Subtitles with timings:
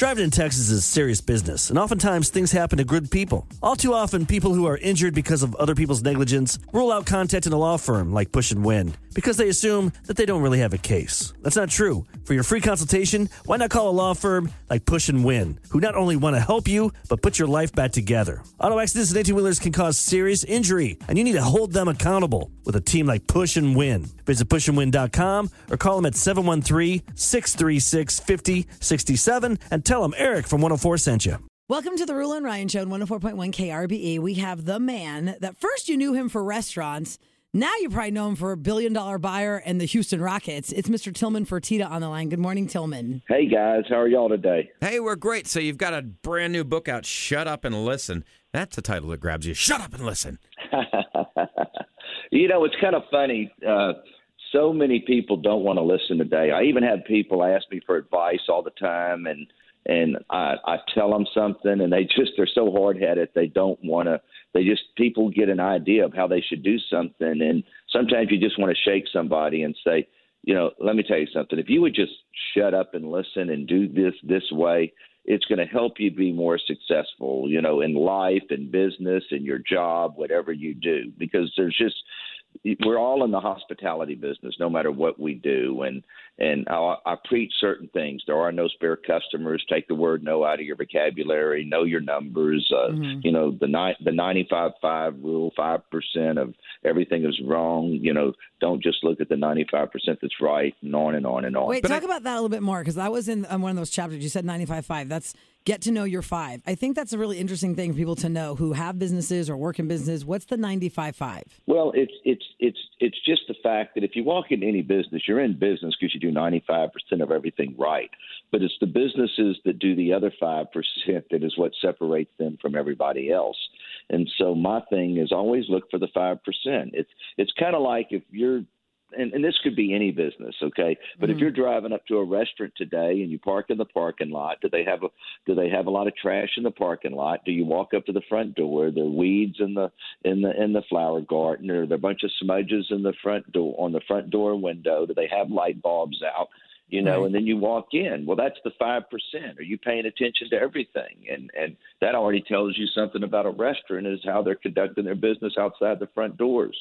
[0.00, 3.46] Driving in Texas is serious business, and oftentimes things happen to good people.
[3.62, 7.52] All too often, people who are injured because of other people's negligence rule out contacting
[7.52, 10.72] a law firm like Pusch and Nguyen because they assume that they don't really have
[10.72, 11.34] a case.
[11.42, 12.06] That's not true.
[12.24, 15.80] For your free consultation, why not call a law firm like Pusch and Nguyen, who
[15.80, 18.42] not only want to help you, but put your life back together?
[18.58, 21.88] Auto accidents and 18 wheelers can cause serious injury, and you need to hold them
[21.88, 24.08] accountable with a team like Pusch and Nguyen.
[24.24, 30.98] Visit pushandwin.com or call them at 713 636 5067 and tell them Eric from 104
[30.98, 31.36] sent you.
[31.68, 34.20] Welcome to the Roula and Ryan Show on 104.1 KRBE.
[34.20, 37.18] We have the man that first you knew him for restaurants.
[37.52, 40.70] Now you probably know him for a billion dollar buyer and the Houston Rockets.
[40.70, 41.12] It's Mr.
[41.12, 42.28] Tillman Fertitta on the line.
[42.28, 43.22] Good morning, Tillman.
[43.26, 44.70] Hey guys, how are y'all today?
[44.80, 45.48] Hey, we're great.
[45.48, 48.24] So you've got a brand new book out, Shut Up and Listen.
[48.52, 49.54] That's the title that grabs you.
[49.54, 50.38] Shut up and listen.
[52.30, 53.50] you know, it's kind of funny.
[53.68, 53.94] Uh,
[54.52, 56.52] so many people don't want to listen today.
[56.52, 59.48] I even have people ask me for advice all the time, and
[59.86, 63.82] and I, I tell them something, and they just they're so hard headed they don't
[63.82, 64.20] want to.
[64.52, 68.38] They just people get an idea of how they should do something, and sometimes you
[68.38, 70.08] just want to shake somebody and say,
[70.42, 71.58] you know, let me tell you something.
[71.58, 72.12] If you would just
[72.54, 74.92] shut up and listen and do this this way,
[75.24, 79.44] it's going to help you be more successful, you know, in life and business and
[79.44, 81.96] your job, whatever you do, because there's just
[82.84, 85.82] we're all in the hospitality business, no matter what we do.
[85.82, 86.02] And
[86.38, 88.22] and I, I preach certain things.
[88.26, 89.64] There are no spare customers.
[89.68, 91.64] Take the word "no" out of your vocabulary.
[91.64, 92.70] Know your numbers.
[92.74, 93.20] Uh, mm-hmm.
[93.22, 95.52] You know the ni- the ninety five five rule.
[95.56, 97.90] Five percent of everything is wrong.
[97.90, 101.26] You know, don't just look at the ninety five percent that's right, and on and
[101.26, 101.68] on and on.
[101.68, 103.62] Wait, but talk I, about that a little bit more because I was in um,
[103.62, 104.22] one of those chapters.
[104.22, 105.08] You said ninety five five.
[105.08, 106.62] That's get to know your five.
[106.66, 109.56] I think that's a really interesting thing for people to know who have businesses or
[109.56, 110.24] work in business.
[110.24, 111.42] What's the 95-5?
[111.66, 115.22] Well, it's it's it's it's just the fact that if you walk into any business,
[115.26, 116.90] you're in business because you do 95%
[117.22, 118.10] of everything right.
[118.52, 120.66] But it's the businesses that do the other 5%
[121.30, 123.58] that is what separates them from everybody else.
[124.08, 126.38] And so my thing is always look for the 5%.
[126.92, 128.62] It's it's kind of like if you're
[129.16, 130.96] and, and this could be any business, okay?
[131.18, 131.36] But mm-hmm.
[131.36, 134.58] if you're driving up to a restaurant today and you park in the parking lot,
[134.60, 135.08] do they have a
[135.46, 137.44] do they have a lot of trash in the parking lot?
[137.44, 138.86] Do you walk up to the front door?
[138.86, 139.90] Are there weeds in the
[140.24, 141.70] in the in the flower garden?
[141.70, 145.06] Are there a bunch of smudges in the front door on the front door window?
[145.06, 146.48] Do they have light bulbs out?
[146.90, 147.26] you know, right.
[147.26, 148.26] and then you walk in.
[148.26, 149.58] Well, that's the five percent.
[149.58, 151.24] Are you paying attention to everything?
[151.30, 155.14] And and that already tells you something about a restaurant is how they're conducting their
[155.14, 156.76] business outside the front doors.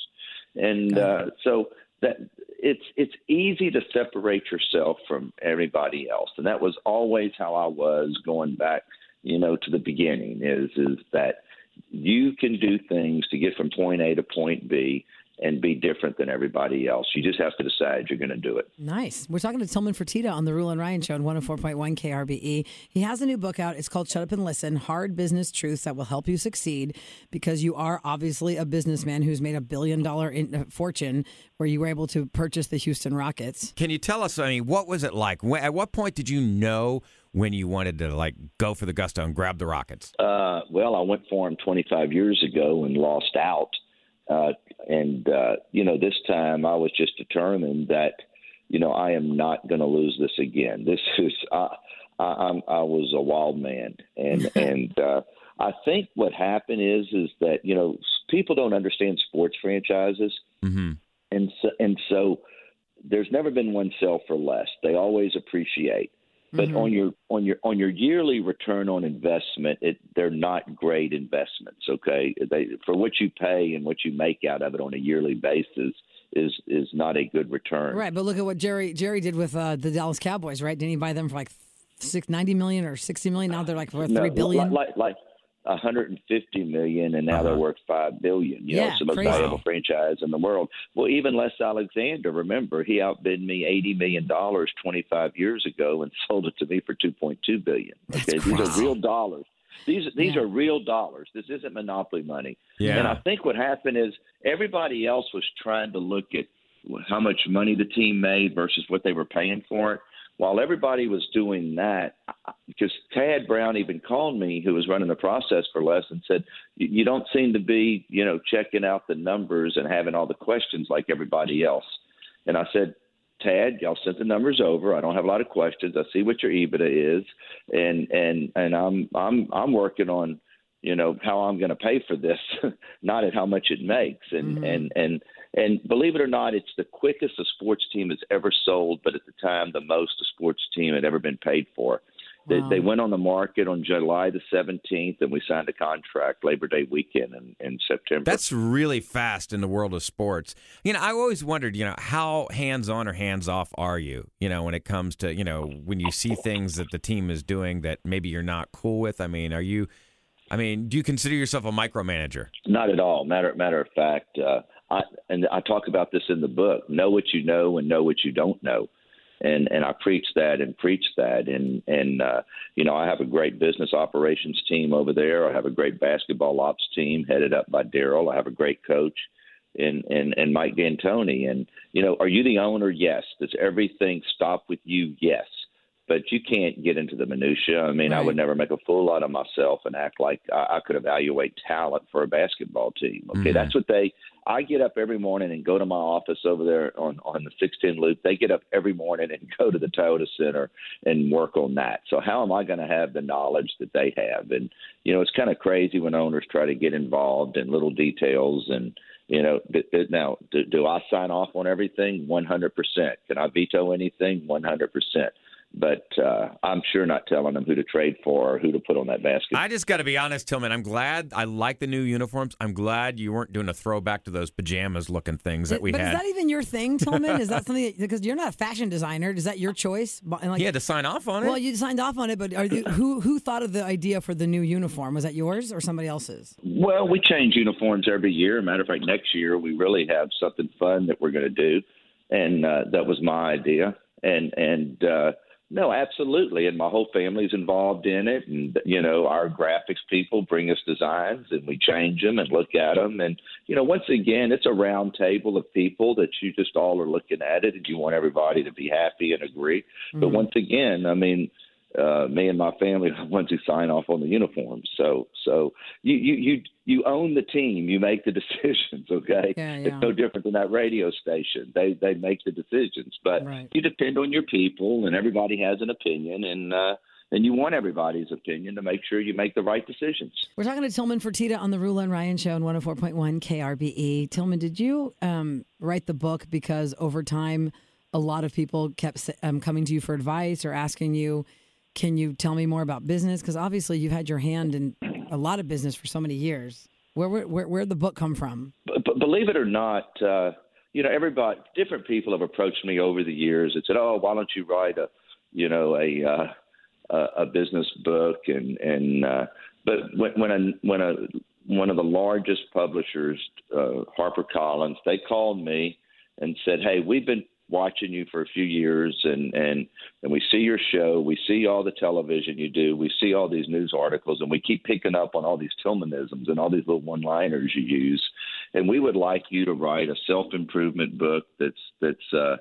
[0.56, 1.70] And uh, so
[2.02, 2.18] that
[2.48, 7.68] it's it's easy to separate yourself from everybody else, and that was always how I
[7.68, 8.84] was going back,
[9.24, 10.42] you know, to the beginning.
[10.44, 11.44] Is is that
[11.90, 15.06] you can do things to get from point A to point B
[15.42, 17.08] and be different than everybody else.
[17.16, 18.70] You just have to decide you're going to do it.
[18.78, 19.28] Nice.
[19.30, 22.66] We're talking to Tillman Fertitta on the Roula and Ryan Show on 104.1 KRBE.
[22.90, 23.78] He has a new book out.
[23.78, 26.98] It's called Shut Up and Listen Hard Business Truths That Will Help You Succeed
[27.32, 31.26] because you are obviously a businessman who's made a billion dollar in, uh, fortune
[31.58, 33.74] where you were able to purchase the Houston Rockets.
[33.76, 35.44] Can you tell us, I mean, what was it like?
[35.44, 37.02] At what point did you know?
[37.32, 40.14] when you wanted to like go for the gusto and grab the Rockets?
[40.18, 43.70] Uh, well, I went for them 25 years ago and lost out.
[44.28, 44.54] Uh,
[44.90, 48.14] and uh, you know, this time I was just determined that
[48.68, 50.84] you know I am not going to lose this again.
[50.84, 51.68] This is I,
[52.18, 55.22] I, I'm, I was a wild man, and and uh,
[55.60, 57.98] I think what happened is is that you know
[58.30, 60.34] people don't understand sports franchises,
[60.64, 60.94] mm-hmm.
[61.32, 62.40] and so and so
[63.04, 64.68] there's never been one sell for less.
[64.82, 66.12] They always appreciate.
[66.52, 66.78] But mm-hmm.
[66.78, 71.82] on your on your on your yearly return on investment, it, they're not great investments.
[71.88, 74.98] Okay, they, for what you pay and what you make out of it on a
[74.98, 75.94] yearly basis
[76.34, 77.96] is is not a good return.
[77.96, 80.62] Right, but look at what Jerry Jerry did with uh, the Dallas Cowboys.
[80.62, 81.52] Right, didn't he buy them for like
[82.00, 83.52] six ninety million or sixty million?
[83.52, 84.72] Now they're like worth no, three billion.
[84.72, 85.18] Like, like
[85.70, 87.44] 150 million, and now uh-huh.
[87.44, 88.68] they're worth five billion.
[88.68, 89.30] You yeah, know, it's the most crazy.
[89.30, 90.70] valuable franchise in the world.
[90.96, 96.12] Well, even Les Alexander, remember, he outbid me 80 million dollars 25 years ago and
[96.28, 97.94] sold it to me for 2.2 billion.
[98.14, 98.64] Okay, That's these crazy.
[98.64, 99.46] are real dollars.
[99.86, 100.42] These these yeah.
[100.42, 101.30] are real dollars.
[101.34, 102.58] This isn't monopoly money.
[102.80, 102.98] Yeah.
[102.98, 104.14] And I think what happened is
[104.44, 106.46] everybody else was trying to look at
[107.08, 110.02] how much money the team made versus what they were paying for it
[110.40, 112.16] while everybody was doing that,
[112.66, 116.46] because Tad Brown even called me, who was running the process for Les, and said,
[116.78, 120.34] "You don't seem to be, you know, checking out the numbers and having all the
[120.34, 121.84] questions like everybody else."
[122.48, 122.96] And I said,
[123.42, 124.96] Tad, y'all sent the numbers over.
[124.96, 125.96] I don't have a lot of questions.
[125.98, 127.26] I see what your EBITDA is,
[127.74, 130.40] and and and I'm I'm I'm working on,
[130.82, 132.40] you know, how I'm going to pay for this,
[133.02, 134.26] not at how much it makes.
[134.32, 134.64] And mm-hmm.
[134.64, 135.24] and and
[135.56, 139.16] and believe it or not, it's the quickest a sports team has ever sold, but
[139.16, 142.02] at the time, the most a sports team had ever been paid for.
[142.50, 146.44] They, they went on the market on July the 17th, and we signed a contract
[146.44, 148.24] Labor Day weekend in, in September.
[148.26, 150.56] That's really fast in the world of sports.
[150.84, 154.32] You know, I always wondered, you know, how hands on or hands off are you?
[154.40, 157.30] You know, when it comes to, you know, when you see things that the team
[157.30, 159.22] is doing that maybe you're not cool with.
[159.22, 159.88] I mean, are you?
[160.52, 162.48] I mean, do you consider yourself a micromanager?
[162.66, 163.26] Not at all.
[163.26, 164.62] Matter matter of fact, uh,
[164.92, 166.90] I and I talk about this in the book.
[166.90, 168.88] Know what you know and know what you don't know,
[169.42, 171.48] and and I preach that and preach that.
[171.48, 172.42] And and uh,
[172.76, 175.50] you know, I have a great business operations team over there.
[175.50, 178.32] I have a great basketball ops team headed up by Daryl.
[178.32, 179.18] I have a great coach.
[179.78, 182.90] And, and and Mike D'Antoni and you know are you the owner?
[182.90, 183.24] Yes.
[183.40, 185.16] Does everything stop with you?
[185.20, 185.46] Yes
[186.10, 187.82] but you can't get into the minutia.
[187.84, 190.78] I mean, I would never make a fool out of myself and act like I,
[190.78, 193.30] I could evaluate talent for a basketball team.
[193.30, 193.54] Okay, Mhm.
[193.54, 194.12] that's what they.
[194.48, 197.52] I get up every morning and go to my office over there on on the
[197.60, 198.24] 610 loop.
[198.24, 200.72] They get up every morning and go to the Toyota Center
[201.06, 202.02] and work on that.
[202.10, 204.50] So how am I going to have the knowledge that they have?
[204.50, 204.72] And
[205.04, 208.68] you know, it's kind of crazy when owners try to get involved in little details
[208.70, 208.98] and.
[209.32, 209.60] You know,
[210.10, 212.26] now do, do I sign off on everything?
[212.28, 212.72] 100%.
[213.28, 214.48] Can I veto anything?
[214.50, 215.30] 100%
[215.74, 218.98] but uh, I'm sure not telling them who to trade for or who to put
[218.98, 219.56] on that basket.
[219.56, 220.72] I just got to be honest, Tillman.
[220.72, 221.32] I'm glad.
[221.36, 222.56] I like the new uniforms.
[222.60, 226.02] I'm glad you weren't doing a throwback to those pajamas looking things that we but
[226.02, 226.14] had.
[226.14, 227.40] is that even your thing, Tillman?
[227.40, 229.30] is that something that, because you're not a fashion designer?
[229.32, 230.20] Is that your choice?
[230.20, 231.48] But- And like, he had to sign off on it.
[231.48, 234.22] well, you signed off on it, but are you, who who thought of the idea
[234.22, 235.14] for the new uniform?
[235.14, 236.56] Was that yours or somebody else's?
[236.64, 238.62] well, we change uniforms every year.
[238.62, 241.82] Matter of fact, next year we really have something fun that we're going to do,
[242.32, 243.96] and uh, that was my idea.
[244.24, 245.32] And and uh,
[245.72, 246.66] no, absolutely.
[246.66, 248.48] And my whole family's involved in it.
[248.48, 252.74] And you know, our graphics people bring us designs, and we change them and look
[252.74, 253.20] at them.
[253.20, 257.00] And you know, once again, it's a round table of people that you just all
[257.00, 259.84] are looking at it, and you want everybody to be happy and agree.
[260.12, 260.36] But mm-hmm.
[260.36, 261.52] once again, I mean,
[261.98, 264.90] uh, me and my family are the ones who sign off on the uniforms.
[264.96, 267.90] So, so you you you you own the team.
[267.90, 269.08] You make the decisions.
[269.10, 271.72] Okay, Yeah, it's no different than that radio station.
[271.74, 273.68] They they make the decisions, but Right.
[273.74, 276.96] you depend on your people, and everybody has an opinion, and uh,
[277.32, 280.34] and you want everybody's opinion to make sure you make the right decisions.
[280.58, 284.30] We're talking to Tillman Fertitta on the Roula and Ryan Show on 104.1 KRBE.
[284.32, 287.72] Tillman, did you um, write the book because over time
[288.14, 291.46] a lot of people kept um, coming to you for advice or asking you,
[291.96, 293.42] can you tell me more about business?
[293.42, 294.96] Because obviously you've had your hand in
[295.32, 296.88] a lot of business for so many years.
[297.14, 298.74] Where where where where'd the book come from?
[298.86, 300.52] but believe it or not, uh,
[300.94, 304.34] you know, everybody, different people have approached me over the years and said, "Oh, why
[304.34, 305.10] don't you write a,
[305.52, 306.54] you know, a
[307.10, 309.46] uh, a business book?" And and uh,
[309.86, 311.14] but when when a when a
[311.68, 313.40] one of the largest publishers,
[313.76, 316.00] uh, HarperCollins, they called me
[316.40, 319.88] and said, "Hey, we've been watching you for a few years, and and
[320.24, 323.48] and we see your show, we see all the television you do, we see all
[323.48, 326.88] these news articles, and we keep picking up on all these Tillmanisms and all these
[326.88, 328.24] little one-liners you use,
[328.74, 332.58] and we would like you to write a self-improvement book that's that's uh,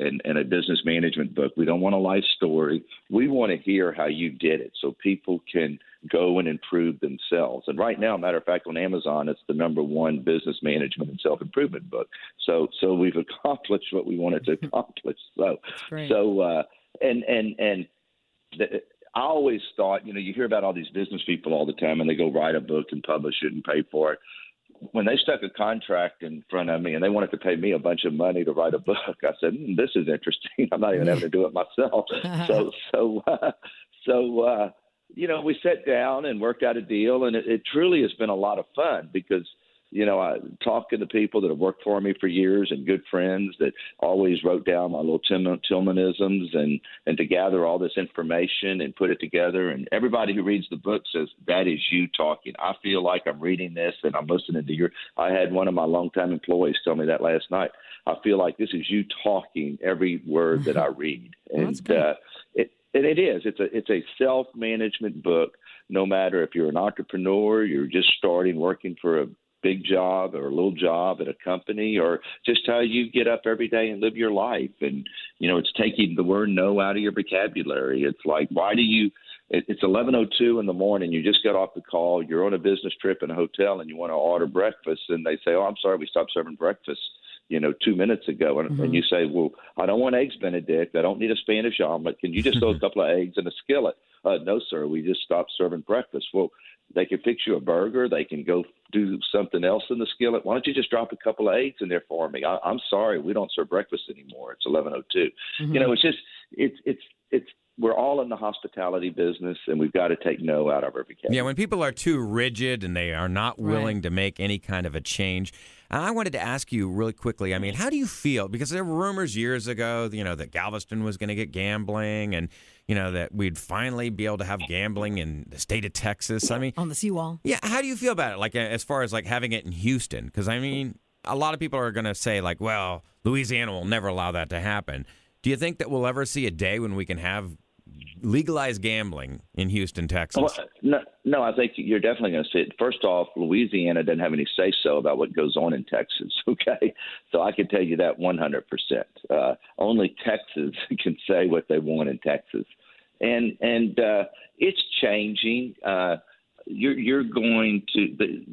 [0.00, 1.52] and, and a business management book.
[1.56, 2.84] We don't want a life story.
[3.10, 5.78] We want to hear how you did it, so people can
[6.10, 7.64] go and improve themselves.
[7.66, 11.20] And right now, matter of fact, on Amazon, it's the number one business management and
[11.22, 12.08] self improvement book.
[12.44, 15.18] So so we've accomplished what we wanted to accomplish.
[15.36, 15.56] So
[16.08, 16.62] so uh,
[17.00, 17.86] and and and
[18.58, 18.82] the,
[19.14, 22.00] I always thought, you know, you hear about all these business people all the time,
[22.00, 24.18] and they go write a book and publish it and pay for it.
[24.92, 27.72] When they stuck a contract in front of me and they wanted to pay me
[27.72, 30.68] a bunch of money to write a book, I said, mm, "This is interesting.
[30.72, 32.06] I'm not even having to do it myself."
[32.46, 33.52] so, so, uh,
[34.04, 34.70] so, uh,
[35.14, 38.12] you know, we sat down and worked out a deal, and it, it truly has
[38.14, 39.46] been a lot of fun because
[39.96, 42.84] you know, I talking to the people that have worked for me for years and
[42.84, 47.78] good friends that always wrote down my little Tillman, Tillmanisms and and to gather all
[47.78, 49.70] this information and put it together.
[49.70, 52.52] And everybody who reads the book says that is you talking.
[52.58, 54.90] I feel like I'm reading this and I'm listening to your.
[55.16, 57.70] I had one of my longtime employees tell me that last night.
[58.06, 62.14] I feel like this is you talking every word that I read, and uh,
[62.54, 63.42] it and it is.
[63.46, 65.56] It's a it's a self management book.
[65.88, 69.26] No matter if you're an entrepreneur, you're just starting working for a
[69.62, 73.42] big job or a little job at a company or just how you get up
[73.46, 74.70] every day and live your life.
[74.80, 75.06] And
[75.38, 78.02] you know it's taking the word no out of your vocabulary.
[78.02, 79.10] It's like why do you
[79.48, 82.92] it's 11:02 in the morning you just got off the call you're on a business
[83.00, 85.76] trip in a hotel and you want to order breakfast and they say oh I'm
[85.80, 87.00] sorry we stopped serving breakfast
[87.48, 90.96] you know, two minutes ago, and, and you say, "Well, I don't want eggs Benedict.
[90.96, 92.18] I don't need a Spanish omelet.
[92.18, 94.86] Can you just throw a couple of eggs in a skillet?" Uh, no, sir.
[94.86, 96.26] We just stopped serving breakfast.
[96.34, 96.50] Well,
[96.94, 98.08] they can fix you a burger.
[98.08, 100.44] They can go do something else in the skillet.
[100.44, 102.44] Why don't you just drop a couple of eggs in there for me?
[102.44, 104.52] I, I'm sorry, we don't serve breakfast anymore.
[104.52, 105.30] It's 11:02.
[105.72, 106.18] You know, it's just
[106.52, 110.70] it's it's it's we're all in the hospitality business, and we've got to take no
[110.70, 111.30] out of every case.
[111.30, 114.02] Yeah, when people are too rigid and they are not willing Right.
[114.04, 115.52] to make any kind of a change.
[115.90, 117.54] And I wanted to ask you really quickly.
[117.54, 118.48] I mean, how do you feel?
[118.48, 122.34] Because there were rumors years ago, you know, that Galveston was going to get gambling,
[122.34, 122.48] and
[122.88, 126.50] you know that we'd finally be able to have gambling in the state of Texas.
[126.50, 127.40] I mean, On the seawall.
[127.44, 128.38] yeah, how do you feel about it?
[128.38, 130.24] Like as far as like having it in Houston?
[130.26, 133.84] Because I mean, a lot of people are going to say like, well, Louisiana will
[133.84, 135.04] never allow that to happen.
[135.42, 137.52] Do you think that we'll ever see a day when we can have
[138.22, 140.42] legalized gambling in Houston, Texas?
[140.42, 142.72] Well, no, no, I think you're definitely going to see it.
[142.78, 146.32] First off, Louisiana doesn't have any say so about what goes on in Texas.
[146.48, 146.94] Okay,
[147.32, 148.64] so I can tell you that 100.
[148.68, 152.64] percent uh, Only Texas can say what they want in Texas,
[153.20, 154.24] and and uh,
[154.58, 155.74] it's changing.
[155.84, 156.16] Uh,
[156.66, 158.46] you're you're going to the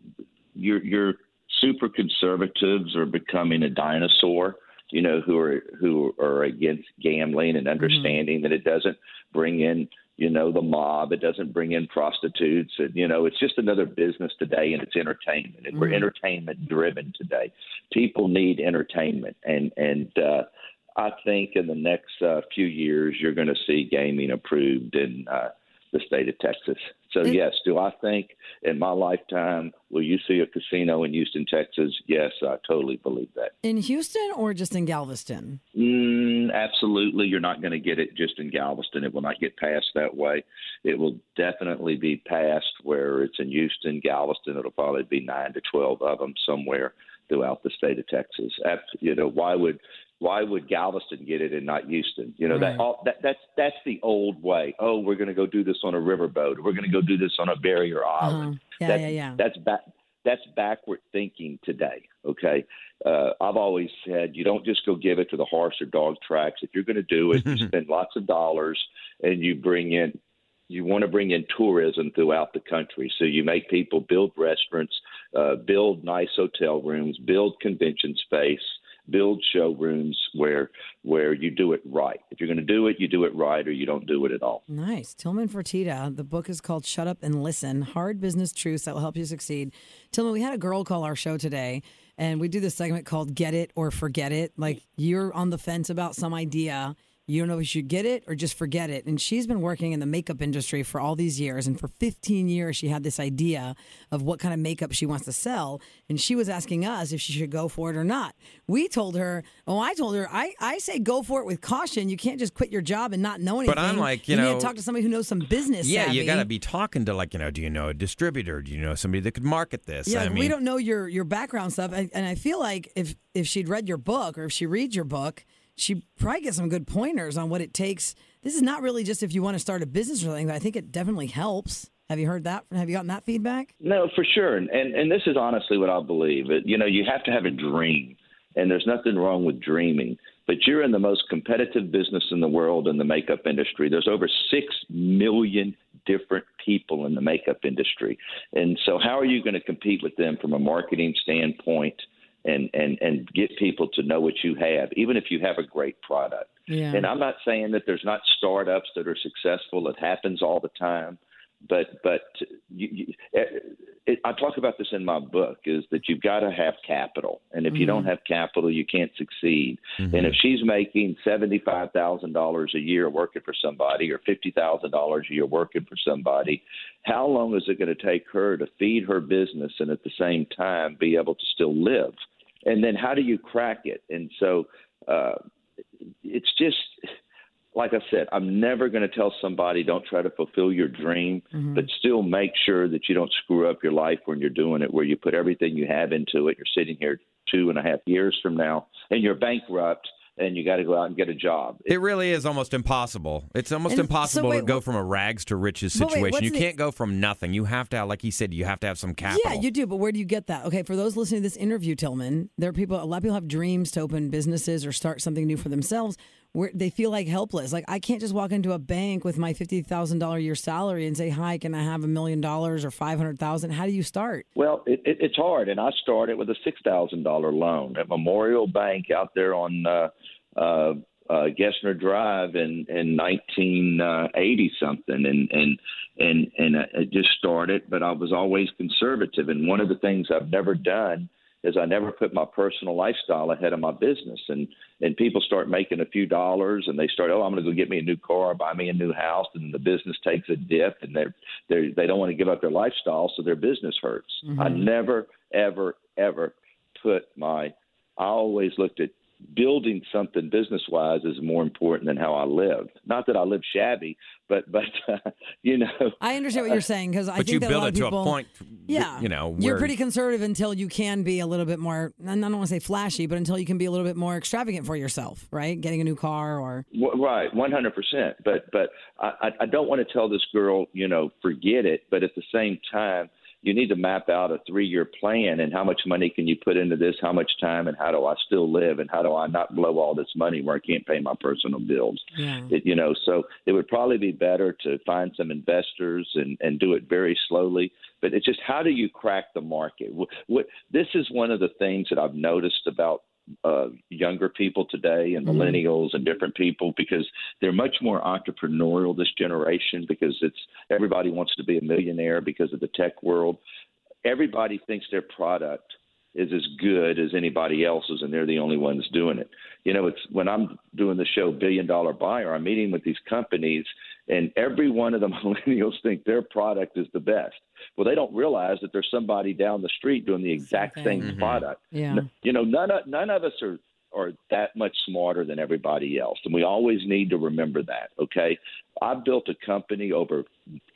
[0.55, 1.13] your your
[1.62, 4.55] super conservatives are becoming a dinosaur.
[4.93, 8.95] You know who are who are against gambling and understanding that it doesn't
[9.33, 13.39] bring in you know the mob it doesn't bring in prostitutes and you know it's
[13.39, 17.51] just another business today and it's entertainment and we're entertainment driven today
[17.91, 20.43] people need entertainment and and uh
[20.97, 25.27] i think in the next uh, few years you're going to see gaming approved and.
[25.27, 25.50] uh
[25.93, 26.77] the state of texas
[27.12, 28.31] so It- yes do i think
[28.63, 33.29] in my lifetime will you see a casino in houston texas yes i totally believe
[33.35, 35.59] that In Houston or just in Galveston?
[35.77, 37.27] Mm, absolutely.
[37.27, 39.03] You're not going to get it just in Galveston.
[39.05, 40.43] It will not get passed that way.
[40.83, 44.57] It will definitely be passed where it's in Houston, Galveston.
[44.57, 46.93] It'll probably be nine to 12 of them somewhere
[47.29, 48.51] throughout the state of Texas.
[49.00, 49.79] You know, why would
[50.23, 52.33] why would Galveston get it and not Houston?
[52.37, 52.71] You know, Right.
[52.77, 54.73] that, all, that that's that's the old way.
[54.79, 56.55] Oh, we're going to go do this on a riverboat.
[56.63, 58.55] We're going to go do this on a barrier island.
[58.55, 58.75] Uh-huh.
[58.81, 59.35] Yeah, That- yeah, yeah.
[59.37, 59.81] That's back.
[60.25, 61.99] That's backward thinking today.
[62.25, 62.63] Okay,
[63.05, 66.15] uh, I've always said you don't just go give it to the horse or dog
[66.25, 66.61] tracks.
[66.63, 68.79] If you're going to do it, you spend lots of dollars
[69.21, 70.17] and you bring in.
[70.69, 74.95] You want to bring in tourism throughout the country, so you make people build restaurants,
[75.35, 78.63] uh, build nice hotel rooms, build convention space,
[79.10, 80.69] build showrooms where
[81.03, 82.19] where you do it right.
[82.31, 84.31] If you're going to do it, you do it right, or you don't do it
[84.31, 84.63] at all.
[84.67, 85.13] Nice.
[85.13, 86.15] Tillman Fertitta.
[86.15, 89.25] The book is called Shut Up and Listen Hard Business Truths That Will Help You
[89.25, 89.74] Succeed.
[90.12, 91.83] Tillman, we had a girl call our show today,
[92.17, 94.53] and we do this segment called Get It or Forget It.
[94.57, 96.95] Like you're on the fence about some idea.
[97.25, 99.05] You don't know if you should get it or just forget it.
[99.05, 101.67] And she's been working in the makeup industry for all these years.
[101.67, 103.75] And for 15 years, she had this idea
[104.11, 105.79] of what kind of makeup she wants to sell.
[106.09, 108.35] And she was asking us if she should go for it or not.
[108.67, 112.09] We told her, oh, I told her, I, I say go for it with caution.
[112.09, 113.73] You can't just quit your job and not know anything.
[113.73, 115.87] But I'm like, you need know- to talk to somebody who knows some business.
[115.87, 116.25] yeah, you savvy.
[116.25, 118.61] got to be talking to like you know, do you know a distributor?
[118.61, 120.09] Do you know somebody that could market this?
[120.09, 122.91] Yeah, I mean, we don't know your your background stuff, and, and I feel like
[122.97, 126.55] if if she'd read your book or if she reads your book, she probably get
[126.55, 128.15] some good pointers on what it takes.
[128.41, 130.55] This is not really just if you want to start a business or something, but
[130.55, 131.89] I think it definitely helps.
[132.09, 132.65] Have you heard that?
[132.73, 133.73] Have you gotten that feedback?
[133.79, 136.45] No, for sure, and and, and this is honestly what I believe.
[136.65, 138.17] You know, you have to have a dream,
[138.55, 140.17] and there's nothing wrong with dreaming.
[140.45, 143.87] But you're in the most competitive business in the world in the makeup industry.
[143.87, 145.73] There's over six million
[146.05, 148.19] different people in the makeup industry,
[148.51, 151.95] and so how are you going to compete with them from a marketing standpoint?
[152.45, 155.63] And, and and get people to know what you have, even if you have a
[155.63, 156.50] great product.
[156.67, 156.93] Yeah.
[156.93, 159.88] And I'm not saying that there's not startups that are successful.
[159.88, 161.17] It happens all the time,
[161.69, 162.21] but but
[162.69, 163.59] you, you, eh,
[164.05, 167.41] it, I talk about this in my book is that you've got to have capital,
[167.53, 168.09] and if you don't mm-hmm.
[168.09, 169.79] have capital, you can't succeed.
[169.97, 170.15] Mm-hmm.
[170.15, 174.51] And if she's making seventy five thousand dollars a year working for somebody, or fifty
[174.51, 176.63] thousand dollars a year working for somebody,
[177.03, 180.12] how long is it going to take her to feed her business and at the
[180.19, 182.13] same time be able to still live?
[182.65, 184.03] And then how do you crack it?
[184.10, 184.65] And so.
[185.08, 185.36] Uh,
[186.24, 186.77] it's just
[187.75, 191.41] like I said, I'm never going to tell somebody don't try to fulfill your dream,
[191.74, 194.93] but still make sure that you don't screw up your life when you're doing it,
[194.93, 196.58] where you put everything you have into it.
[196.58, 197.20] You're sitting here
[197.51, 200.97] two and a half years from now and you're bankrupt and you got to go
[200.99, 201.77] out and get a job.
[201.85, 203.49] It really is almost impossible.
[203.53, 206.07] It's almost And so impossible wait, to go what- from a rags to riches But
[206.07, 206.43] wait, situation.
[206.43, 207.53] you the- can't go from nothing.
[207.53, 209.41] You have to, have, like he said, you have to have some capital.
[209.51, 209.85] Yeah, you do.
[209.85, 210.65] But where do you get that?
[210.65, 213.01] Okay, for those listening to this interview, Tillman, there are people.
[213.01, 216.17] A lot of people have dreams to open businesses or start something new for themselves.
[216.53, 217.74] Where they feel like helpless.
[217.74, 221.07] Like I can't just walk into a bank with my fifty thousand dollar year salary
[221.07, 223.72] and say, "Hi, can I have a million dollars or five hundred thousand?
[223.72, 224.45] How do you start?
[224.53, 228.07] Well, it, it, it's hard, and I started with a six thousand dollar loan at
[228.07, 230.10] Memorial Bank out there on uh,
[230.55, 230.93] uh,
[231.27, 234.00] uh, Gessner Drive in in nineteen
[234.36, 235.79] eighty something, and and
[236.19, 239.98] and and I I just started, but I was always conservative, and one of the
[239.98, 241.29] things I've never done
[241.63, 244.67] is I never put my personal lifestyle ahead of my business, and
[245.03, 247.75] and people start making a few dollars and they start oh i'm going to go
[247.75, 250.55] get me a new car buy me a new house and the business takes a
[250.55, 251.36] dip and they're,
[251.70, 254.62] they're they don't want to give up their lifestyle so their business hurts Mm-hmm.
[254.62, 256.53] i never ever ever
[257.01, 257.74] put my
[258.17, 259.10] i always looked at
[259.55, 263.62] building something business wise is more important than how i live not that i live
[263.75, 264.17] shabby
[264.50, 265.17] but but uh,
[265.62, 265.88] you know
[266.21, 267.89] I understand what you're saying because I But think you that build a lot it
[267.89, 268.47] of to people, a point,
[268.88, 272.13] Yeah, you know, you're pretty conservative until you can be a little bit more.
[272.19, 274.15] and I don't want to say flashy, but until you can be a little bit
[274.17, 275.79] more extravagant for yourself, right?
[275.79, 278.35] Getting a new car or W- Right, one hundred percent.
[278.43, 282.03] But but I, I- I don't want to tell this girl, you know, forget it.
[282.12, 283.29] But at the same time,
[283.63, 286.75] you need to map out a three-year plan and how much money can you put
[286.75, 289.48] into this, how much time, and how do I still live, and how do I
[289.48, 292.22] not blow all this money where I can't pay my personal bills.
[292.38, 292.62] Yeah.
[292.70, 296.77] It, you know, so it would probably be better to find some investors and and
[296.77, 297.91] do it very slowly.
[298.22, 300.13] But it's just how do you crack the market?
[300.13, 303.24] What, what this is one of the things that I've noticed about
[303.63, 307.27] uh, younger people today and millennials and different people because
[307.59, 310.59] they're much more entrepreneurial this generation because it's
[310.89, 313.57] everybody wants to be a millionaire because of the tech world.
[314.25, 315.93] Everybody thinks their product
[316.35, 319.49] is as good as anybody else's and they're the only ones doing it.
[319.83, 323.19] You know, it's when I'm doing the show Billion Dollar Buyer, I'm meeting with these
[323.29, 323.85] companies
[324.27, 327.55] and every one of the millennials think their product is the best.
[327.97, 331.21] Well, they don't realize that there's somebody down the street doing the exact Same same
[331.21, 331.37] thing.
[331.37, 331.81] product.
[331.91, 332.15] Yeah.
[332.41, 333.79] You know, none of none of us are
[334.15, 338.11] are that much smarter than everybody else, and we always need to remember that.
[338.19, 338.57] Okay,
[339.01, 340.43] I built a company over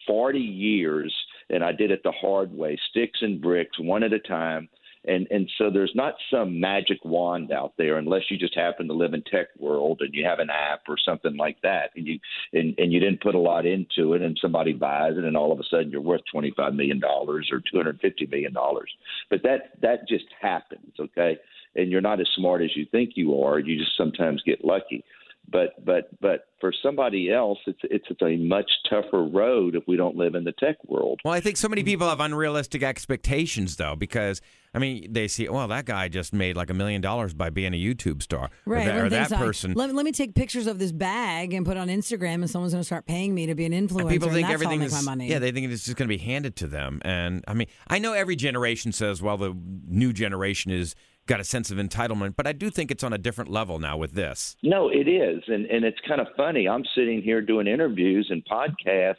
[0.05, 1.13] 40 years,
[1.49, 4.69] and I did it the hard way, sticks and bricks, one at a time.
[5.07, 8.93] And and so there's not some magic wand out there unless you just happen to
[8.93, 12.19] live in tech world and you have an app or something like that and you
[12.53, 15.51] and, and you didn't put a lot into it and somebody buys it and all
[15.51, 18.91] of a sudden you're worth twenty five million dollars or two hundred fifty million dollars.
[19.29, 21.37] But that that just happens, okay?
[21.75, 23.59] And you're not as smart as you think you are.
[23.59, 25.03] You just sometimes get lucky
[25.49, 29.95] but but but for somebody else it's it's it's a much tougher road if we
[29.95, 33.75] don't live in the tech world Well, I think so many people have unrealistic expectations,
[33.77, 34.41] though, because
[34.73, 37.73] I mean, they see, well, that guy just made like a million dollars by being
[37.73, 38.85] a YouTube star, Right.
[38.87, 39.73] or that, or that thinks, like, person.
[39.73, 42.73] let, let me take pictures of this bag and put it on Instagram, and someone's
[42.73, 44.01] going to start paying me to be an influencer.
[44.01, 45.29] And people and think that's how I everything make is my money.
[45.29, 47.97] yeah they think it's just going to be handed to them and i mean i
[47.99, 49.55] know every generation says well the
[49.87, 50.95] new generation is
[51.27, 53.97] got a sense of entitlement but i do think it's on a different level now
[53.97, 54.55] with this.
[54.63, 56.67] No it is and and it's kind of funny.
[56.67, 59.15] I'm sitting here doing interviews and podcasts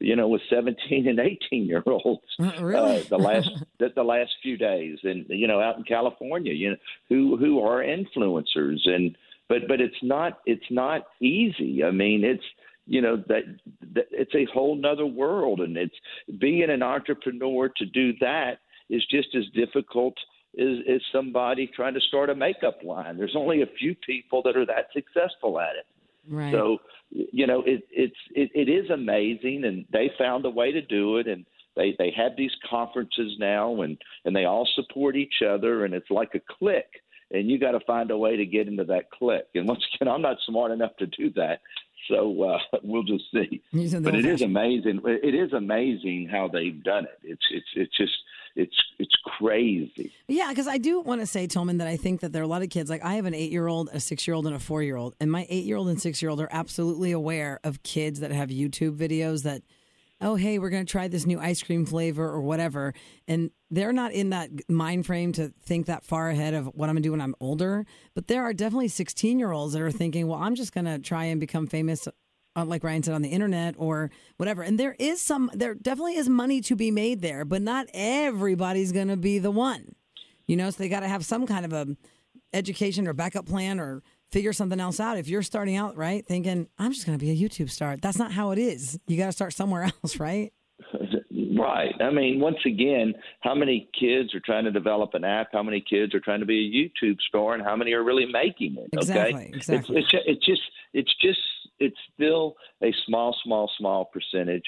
[0.00, 3.00] you know with 17 and 18 year olds really?
[3.00, 4.98] uh, the last the, the last few days.
[5.04, 6.76] And you know out in california you know
[7.08, 8.80] who who are influencers?
[8.86, 9.16] And
[9.48, 11.84] but but it's not it's not easy.
[11.84, 12.44] I mean it's
[12.86, 13.42] you know that,
[13.94, 15.94] that it's a whole nother world and it's
[16.38, 18.58] being an entrepreneur to do that
[18.90, 20.14] is just as difficult
[20.58, 23.16] as, is somebody trying to start a makeup line.
[23.16, 25.86] There's only a few people that are that successful at it.
[26.28, 26.52] Right.
[26.52, 26.78] so
[27.10, 31.16] you know it, it's it, it is amazing and they found a way to do
[31.16, 35.84] it and they they have these conferences now and and they all support each other
[35.84, 38.84] and it's like a clique and you got to find a way to get into
[38.84, 39.48] that clique.
[39.56, 41.60] And once again i'm not smart enough to do that
[42.08, 43.62] so uh, we'll just see.
[43.72, 47.18] You said the but it is amazing it is amazing how they've done it.
[47.22, 48.12] It's it's it's just
[48.54, 52.32] it's it's crazy Yeah, because I do want to say, Tillman, that I think that
[52.32, 52.88] there are a lot of kids.
[52.88, 56.40] Like I have an eight-year-old, a six-year-old, and a four-year-old, and my eight-year-old and six-year-old
[56.40, 59.62] are absolutely aware of kids that have YouTube videos that,
[60.20, 62.94] oh hey, we're going to try this new ice cream flavor or whatever,
[63.26, 66.94] and they're not in that mind frame to think that far ahead of what I'm
[66.94, 67.84] going to do when I'm older.
[68.14, 71.40] But there are definitely sixteen-year-olds that are thinking, well, I'm just going to try and
[71.40, 72.06] become famous
[72.56, 74.62] uh, like Ryan said, on the internet or whatever.
[74.62, 78.92] And there is some, there definitely is money to be made there, but not everybody's
[78.92, 79.94] going to be the one.
[80.46, 81.96] You know, so they got to have some kind of a
[82.52, 85.18] education or backup plan or figure something else out.
[85.18, 88.18] If you're starting out right, thinking I'm just going to be a YouTube star, that's
[88.18, 88.98] not how it is.
[89.06, 90.52] You got to start somewhere else, right?
[91.58, 91.94] Right.
[92.00, 95.48] I mean, once again, how many kids are trying to develop an app?
[95.52, 96.58] How many kids are trying to be
[97.00, 98.88] a YouTube star, and how many are really making it?
[98.92, 99.98] Exactly, exactly.
[99.98, 100.62] It's, it's it's just
[100.92, 101.38] it's just
[101.78, 104.64] it's still a small, small, small percentage,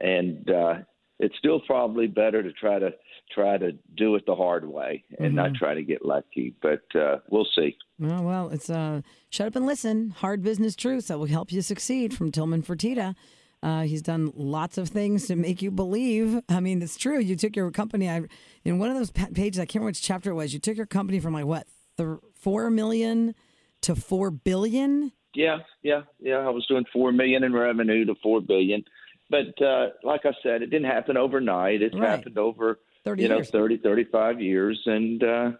[0.00, 0.74] and uh,
[1.18, 2.90] it's still probably better to try to
[3.34, 5.56] try to do it the hard way and not Mm-hmm.
[5.64, 6.54] try to get lucky.
[6.62, 7.76] But uh, we'll see.
[8.02, 10.10] Oh, well, it's uh, shut up and listen.
[10.10, 13.14] Hard business truths that will help you succeed from Tillman Fertitta.
[13.62, 16.40] Uh, he's done lots of things to make you believe.
[16.48, 17.18] I mean, it's true.
[17.18, 18.08] You took your company.
[18.08, 18.22] I
[18.64, 19.58] in one of those pa- pages.
[19.58, 20.52] I can't remember which chapter it was.
[20.52, 21.66] You took your company from like what
[21.96, 23.34] th- four million
[23.80, 25.10] to four billion.
[25.36, 26.38] Yeah, yeah, yeah.
[26.38, 28.84] I was doing four million in revenue to four billion,
[29.30, 31.82] but uh, like I said, it didn't happen overnight.
[31.82, 32.08] It's Right.
[32.10, 33.50] happened over 30 you know years.
[33.50, 35.50] 30, 35 years, and uh,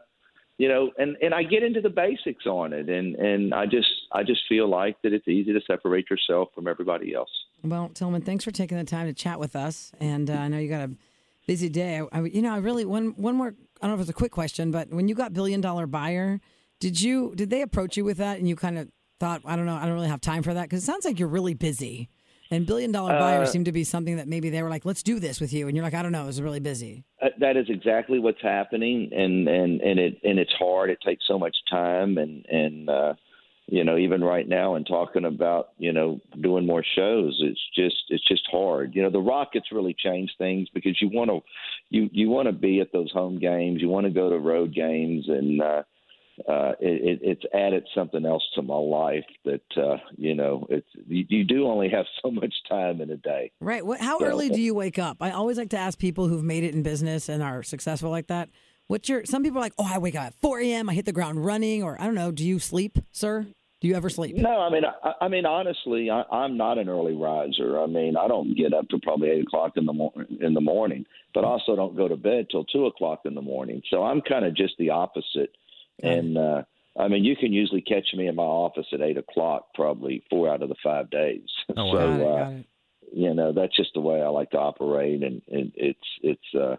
[0.59, 3.89] you know, and and I get into the basics on it, and and I just
[4.13, 7.31] I just feel like that it's easy to separate yourself from everybody else.
[7.63, 10.59] Well, Tillman, thanks for taking the time to chat with us, and uh, I know
[10.59, 10.93] you got a
[11.47, 12.01] busy day.
[12.01, 13.55] I, I, you know, I really one one more.
[13.83, 16.41] I don't know if it's a quick question, but when you got billion dollar buyer,
[16.81, 19.67] did you did they approach you with that, and you kind of thought, I don't
[19.67, 22.09] know, I don't really have time for that because it sounds like you're really busy.
[22.49, 25.03] And billion dollar buyers Uh, seem to be something that maybe they were like, let's
[25.03, 27.03] do this with you, and you're like, I don't know, I was really busy.
[27.21, 30.91] Uh, that is exactly what's happening, and and and it and it's hard.
[30.91, 33.15] It takes so much time, and and uh,
[33.67, 37.97] you know, even right now, and talking about you know doing more shows, it's just
[38.11, 38.95] it's just hard.
[38.95, 41.41] You know, the Rockets really changed things because you want to
[41.91, 44.73] you you want to be at those home games, you want to go to road
[44.73, 45.83] games, and uh,
[46.49, 51.25] uh, it, it's added something else to my life that uh, you know it's you,
[51.29, 53.51] you do only have so much time in a day.
[53.61, 53.85] Right.
[53.85, 55.19] What, how So- early do you wake up?
[55.21, 58.27] I always like to ask people who've made it in business and are successful like
[58.29, 58.49] that.
[58.89, 59.25] What's your?
[59.25, 60.89] Some people are like, oh, I wake up at 4 a.m.
[60.89, 62.31] I hit the ground running, or I don't know.
[62.31, 63.47] Do you sleep, sir?
[63.83, 64.37] Do you ever sleep?
[64.37, 67.79] No, I mean, I, I mean, honestly, I, I'm not an early riser.
[67.79, 70.39] I mean, I don't get up till probably eight o'clock in the morning.
[70.41, 73.83] In the morning, but also don't go to bed till two o'clock in the morning.
[73.91, 75.51] So I'm kind of just the opposite.
[76.03, 76.63] And uh,
[76.99, 80.49] I mean, you can usually catch me in my office at eight o'clock, probably four
[80.51, 81.43] out of the five days.
[81.77, 81.93] Oh, wow.
[81.93, 82.67] so Got it, uh, got it.
[83.13, 86.77] you know, that's just the way I like to operate, and, and it's it's uh,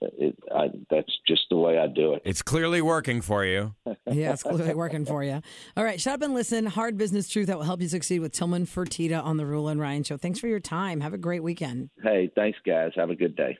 [0.00, 2.22] it, I, that's just the way I do it.
[2.24, 3.74] It's clearly working for you.
[4.10, 5.40] Yeah, it's clearly working for you.
[5.76, 6.66] All right, shut up and listen.
[6.66, 9.80] Hard business truth that will help you succeed with Tillman Fertitta on the Roula and
[9.80, 10.18] Ryan Show.
[10.18, 11.00] Thanks for your time.
[11.00, 11.88] Have a great weekend.
[12.02, 12.92] Hey, thanks, guys.
[12.94, 13.56] Have a good day.